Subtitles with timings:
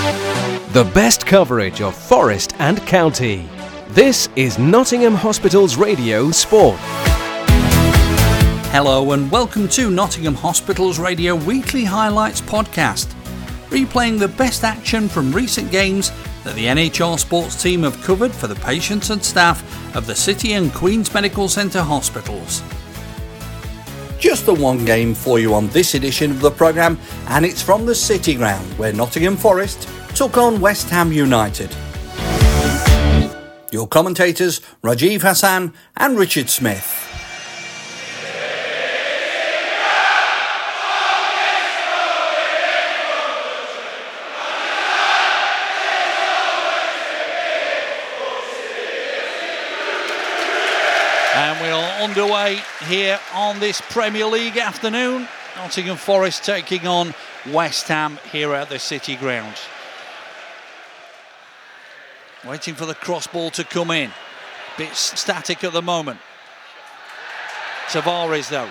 [0.00, 3.46] The best coverage of Forest and County.
[3.88, 6.78] This is Nottingham Hospital's Radio Sport.
[8.70, 13.12] Hello and welcome to Nottingham Hospital's Radio Weekly Highlights podcast,
[13.68, 16.12] replaying the best action from recent games
[16.44, 19.62] that the NHR sports team have covered for the patients and staff
[19.94, 22.62] of the City and Queen's Medical Centre hospitals.
[24.20, 26.98] Just the one game for you on this edition of the programme,
[27.28, 31.74] and it's from the City Ground where Nottingham Forest took on West Ham United.
[33.72, 36.99] Your commentators, Rajiv Hassan and Richard Smith.
[51.40, 55.26] And we are underway here on this Premier League afternoon.
[55.56, 57.14] Nottingham Forest taking on
[57.48, 59.56] West Ham here at the City Ground.
[62.46, 64.10] Waiting for the cross ball to come in.
[64.76, 66.20] Bit static at the moment.
[67.86, 68.68] Tavares, though,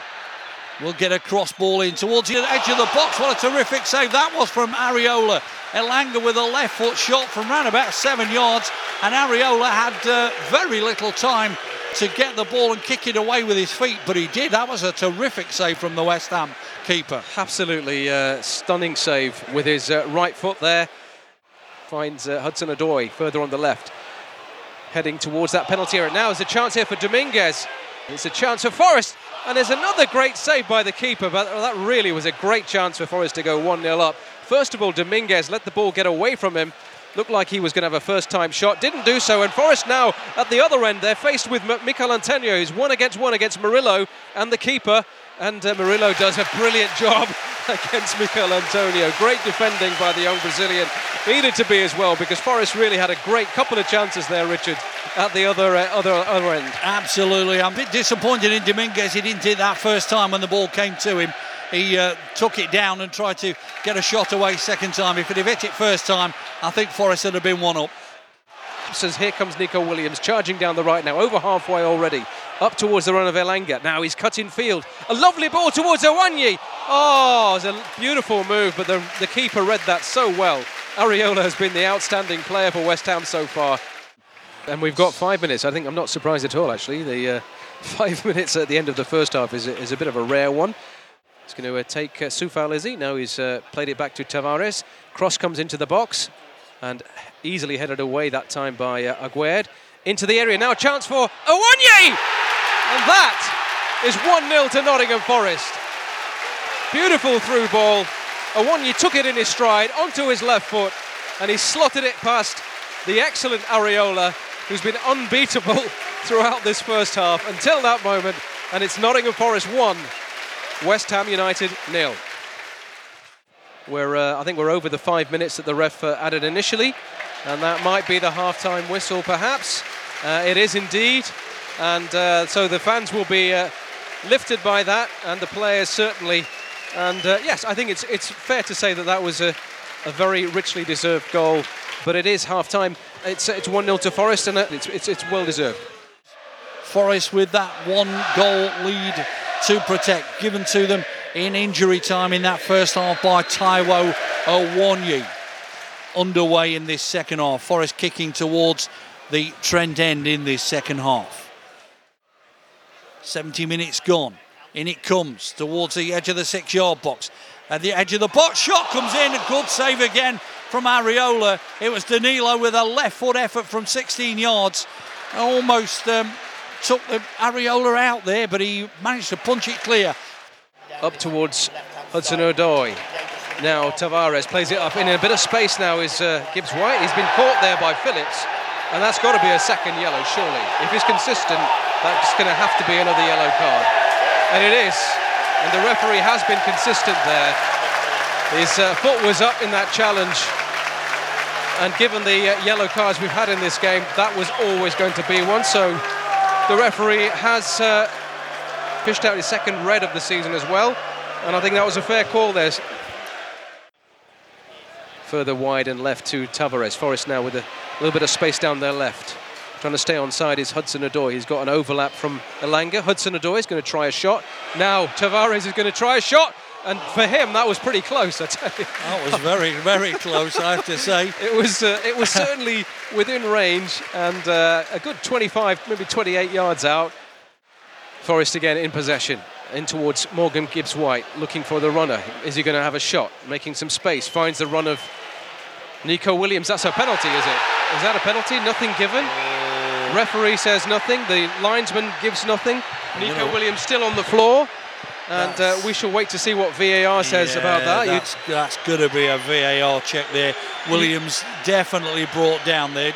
[0.79, 3.19] will get a cross ball in towards the edge of the box.
[3.19, 5.41] What a terrific save that was from Areola.
[5.71, 8.69] Elanga with a left foot shot from around about seven yards,
[9.01, 11.57] and Areola had uh, very little time
[11.95, 14.51] to get the ball and kick it away with his feet, but he did.
[14.51, 16.51] That was a terrific save from the West Ham
[16.85, 17.23] keeper.
[17.35, 20.87] Absolutely uh, stunning save with his uh, right foot there
[21.89, 23.91] finds uh, Hudson Odoi further on the left,
[24.91, 26.13] heading towards that penalty area.
[26.13, 27.65] Now there's a chance here for Dominguez.
[28.09, 29.15] It's a chance for Forest,
[29.47, 32.99] and there's another great save by the keeper, but that really was a great chance
[32.99, 34.15] for Forest to go 1 0 up.
[34.43, 36.73] First of all, Dominguez let the ball get away from him.
[37.15, 39.41] Looked like he was going to have a first time shot, didn't do so.
[39.41, 42.91] And Forest now at the other end, they're faced with M- Michael Antonio, who's one
[42.91, 45.03] against one against Murillo and the keeper.
[45.39, 47.27] And uh, Murillo does a brilliant job
[47.67, 49.11] against Michael Antonio.
[49.17, 50.87] Great defending by the young Brazilian.
[51.27, 54.47] Needed to be as well because Forest really had a great couple of chances there,
[54.47, 54.77] Richard,
[55.15, 56.73] at the other uh, other other end.
[56.81, 57.61] Absolutely.
[57.61, 59.13] I'm a bit disappointed in Dominguez.
[59.13, 61.33] He didn't do that first time when the ball came to him.
[61.71, 63.53] He uh, took it down and tried to
[63.83, 65.17] get a shot away second time.
[65.17, 67.91] If he'd have hit it first time, I think Forest would have been one up.
[68.93, 72.25] Says here comes Nico Williams charging down the right now, over halfway already,
[72.59, 73.83] up towards the run of Elanga.
[73.83, 74.83] Now he's cut in field.
[75.09, 76.57] A lovely ball towards Awoniyi.
[76.87, 80.63] Oh, it's a beautiful move, but the, the keeper read that so well.
[80.95, 83.77] Areola has been the outstanding player for West Ham so far.
[84.67, 85.65] And we've got five minutes.
[85.65, 87.03] I think I'm not surprised at all, actually.
[87.03, 87.39] The uh,
[87.81, 90.23] five minutes at the end of the first half is is a bit of a
[90.23, 90.73] rare one.
[91.49, 92.95] He's going to uh, take uh, Soufal Izzy.
[92.95, 94.83] Now he's uh, played it back to Tavares.
[95.15, 96.29] Cross comes into the box
[96.79, 97.01] and
[97.41, 99.65] easily headed away that time by uh, Aguerd.
[100.05, 102.05] Into the area now, a chance for Awoniyi!
[102.05, 105.73] And that is 1 0 to Nottingham Forest.
[106.91, 108.03] Beautiful through ball.
[108.53, 110.93] Awoniyi took it in his stride onto his left foot
[111.41, 112.61] and he slotted it past
[113.07, 114.33] the excellent Areola,
[114.67, 115.73] who's been unbeatable
[116.25, 118.35] throughout this first half until that moment.
[118.71, 119.97] And it's Nottingham Forest 1,
[120.85, 122.13] West Ham United nil.
[123.89, 126.93] We're, uh, I think we're over the five minutes that the ref uh, added initially,
[127.45, 129.83] and that might be the half-time whistle, perhaps.
[130.23, 131.25] Uh, it is indeed,
[131.79, 133.69] and uh, so the fans will be uh,
[134.29, 136.45] lifted by that, and the players certainly.
[136.95, 139.49] And uh, yes, I think it's it's fair to say that that was a,
[140.05, 141.63] a very richly deserved goal,
[142.05, 142.95] but it is half-time.
[143.25, 145.79] It's it's one 0 to Forest, and it's it's, it's well deserved.
[146.83, 149.25] Forest with that one goal lead
[149.67, 151.03] to protect, given to them
[151.35, 154.13] in injury time in that first half by Taiwo
[154.45, 155.25] Awoniyi.
[156.15, 157.61] Underway in this second half.
[157.61, 158.89] Forest kicking towards
[159.29, 161.51] the Trent End in this second half.
[163.21, 164.35] 70 minutes gone.
[164.73, 167.29] In it comes towards the edge of the six yard box.
[167.69, 169.33] At the edge of the box, shot comes in.
[169.33, 170.39] A good save again
[170.69, 171.59] from Areola.
[171.79, 174.87] It was Danilo with a left foot effort from 16 yards.
[175.35, 176.31] Almost um,
[176.83, 180.15] took the Areola out there, but he managed to punch it clear
[181.01, 181.69] up towards
[182.11, 182.95] Hudson Odoi.
[183.61, 186.99] Now Tavares plays it up in a bit of space now is uh, Gibbs White.
[187.01, 188.47] He's been caught there by Phillips,
[188.91, 190.63] and that's got to be a second yellow, surely.
[190.79, 191.59] If he's consistent,
[192.03, 193.85] that's going to have to be another yellow card.
[194.55, 194.95] And it is.
[195.59, 197.51] And the referee has been consistent there.
[198.55, 200.39] His uh, foot was up in that challenge.
[201.83, 205.13] And given the uh, yellow cards we've had in this game, that was always going
[205.19, 205.67] to be one.
[205.67, 205.91] So
[206.69, 208.07] the referee has uh,
[209.03, 210.95] fished out his second red of the season as well.
[211.45, 212.71] And I think that was a fair call there.
[215.25, 216.95] Further wide and left to Tavares.
[216.95, 217.63] Forest now with a
[217.99, 219.35] little bit of space down their left.
[219.81, 221.33] Trying to stay on side is Hudson Odoi.
[221.33, 223.01] He's got an overlap from Elanga.
[223.01, 224.43] Hudson Odoi is going to try a shot.
[224.77, 226.53] Now Tavares is going to try a shot.
[226.85, 228.85] And for him, that was pretty close, I tell you.
[228.85, 231.33] That was very, very close, I have to say.
[231.41, 232.85] It was, uh, it was certainly
[233.15, 237.11] within range and uh, a good 25, maybe 28 yards out.
[238.21, 239.39] Forest again in possession,
[239.73, 242.21] in towards Morgan Gibbs White, looking for the runner.
[242.45, 243.31] Is he going to have a shot?
[243.47, 245.01] Making some space, finds the run of
[246.05, 246.67] Nico Williams.
[246.67, 247.59] That's a penalty, is it?
[247.95, 248.55] Is that a penalty?
[248.59, 249.25] Nothing given?
[250.15, 251.19] Referee says nothing.
[251.27, 252.81] The linesman gives nothing.
[253.19, 254.67] Nico Williams still on the floor.
[255.29, 258.05] And uh, we shall wait to see what VAR says Yeah, about that.
[258.07, 260.55] That's, that's going to be a VAR check there.
[260.89, 263.13] Williams definitely brought down there.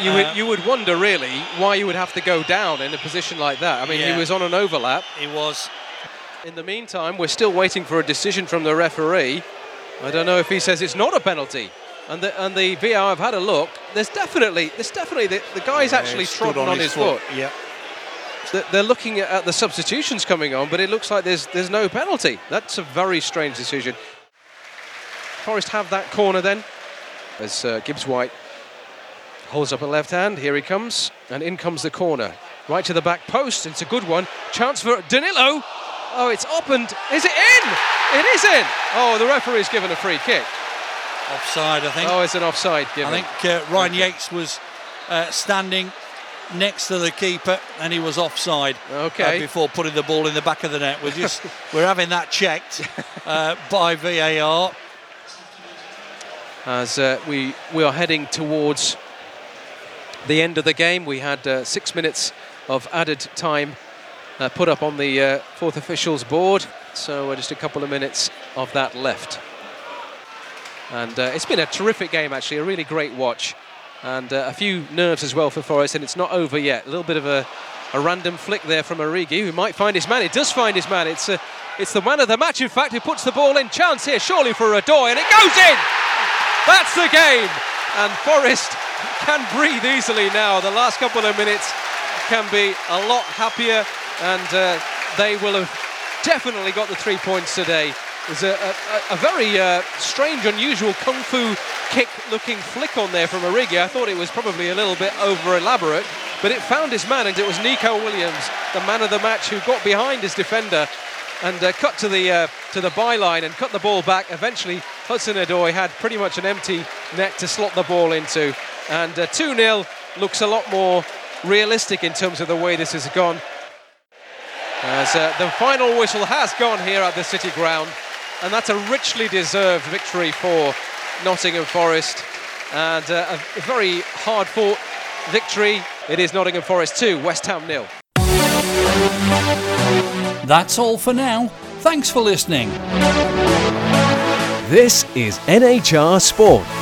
[0.00, 2.94] You, Uh, would, you would wonder really why you would have to go down in
[2.94, 3.82] a position like that.
[3.82, 4.12] I mean, Yeah.
[4.14, 5.02] he was on an overlap.
[5.18, 5.68] He was.
[6.44, 9.42] In the meantime, we're still waiting for a decision from the referee.
[10.02, 11.70] I don't know if he says it's not a penalty.
[12.08, 13.68] And the, and the VAR have had a look.
[13.94, 17.20] There's definitely, there's definitely the, the guy's actually stood trodden on, his foot.
[17.36, 17.50] Yeah.
[18.50, 21.88] Th- They're looking at, the substitutions coming on, but it looks like there's there's no
[21.88, 22.38] penalty.
[22.50, 23.94] That's a very strange decision.
[25.44, 26.62] Forest have that corner then,
[27.38, 28.30] as uh, Gibbs White
[29.48, 30.38] holds up a left hand.
[30.38, 32.34] Here he comes, and in comes the corner,
[32.68, 33.66] right to the back post.
[33.66, 34.26] It's a good one.
[34.52, 35.62] Chance for Danilo.
[36.14, 37.68] Oh, it's up and is it in?
[38.18, 38.66] It is in.
[38.94, 40.44] Oh, the referee's given a free kick.
[41.32, 42.10] Offside, I think.
[42.10, 44.60] Oh, it's an offside I think uh, Ryan Yates was
[45.08, 45.90] uh, standing
[46.54, 49.36] next to the keeper and he was offside Okay.
[49.36, 51.02] uh, before putting the ball in the back of the net.
[51.02, 51.42] We're just
[51.74, 52.86] we're having that checked
[53.26, 54.72] uh, by VAR.
[56.66, 58.96] as uh, we we are heading towards
[60.26, 61.04] the end of the game.
[61.04, 62.32] We had uh, six minutes
[62.68, 63.74] of added time
[64.38, 67.90] uh, put up on the uh, fourth officials board, so uh, just a couple of
[67.90, 69.40] minutes of that left.
[70.92, 73.54] And uh, it's been a terrific game, actually, a really great watch,
[74.02, 75.94] and uh, a few nerves as well for Forest.
[75.94, 76.86] And it's not over yet.
[76.86, 77.46] A little bit of a,
[77.92, 80.22] a random flick there from Origi, who might find his man.
[80.22, 81.06] It does find his man.
[81.06, 81.38] It's uh,
[81.78, 83.68] it's the man of the match, in fact, who puts the ball in.
[83.70, 85.76] Chance here, surely for Odoi, and it goes in.
[86.66, 87.48] That's the game.
[87.96, 88.70] And Forest
[89.24, 90.60] can breathe easily now.
[90.60, 91.72] The last couple of minutes
[92.28, 93.86] can be a lot happier,
[94.20, 94.78] and uh,
[95.16, 95.70] they will have
[96.22, 97.92] definitely got the three points today.
[98.26, 101.56] There's a, a, a very uh, strange, unusual kung fu
[101.90, 103.82] kick looking flick on there from Origi.
[103.82, 106.06] I thought it was probably a little bit over elaborate,
[106.40, 109.48] but it found his man, and it was Nico Williams, the man of the match,
[109.48, 110.88] who got behind his defender
[111.42, 114.30] and uh, cut to the uh, to the byline and cut the ball back.
[114.30, 116.84] Eventually, Hudson Odoi had pretty much an empty
[117.16, 118.54] net to slot the ball into,
[118.88, 119.84] and uh, 2-0
[120.20, 121.04] looks a lot more
[121.44, 123.38] realistic in terms of the way this has gone.
[124.84, 127.88] As uh, the final whistle has gone here at the City Ground,
[128.42, 130.74] and that's a richly deserved victory for
[131.24, 132.24] Nottingham Forest,
[132.74, 134.78] and uh, a, very hard-fought
[135.30, 135.80] victory.
[136.08, 137.86] It is Nottingham Forest 2, West Ham nil.
[140.46, 141.48] That's all for now.
[141.80, 142.68] Thanks for listening.
[144.68, 146.81] This is NHR Sport.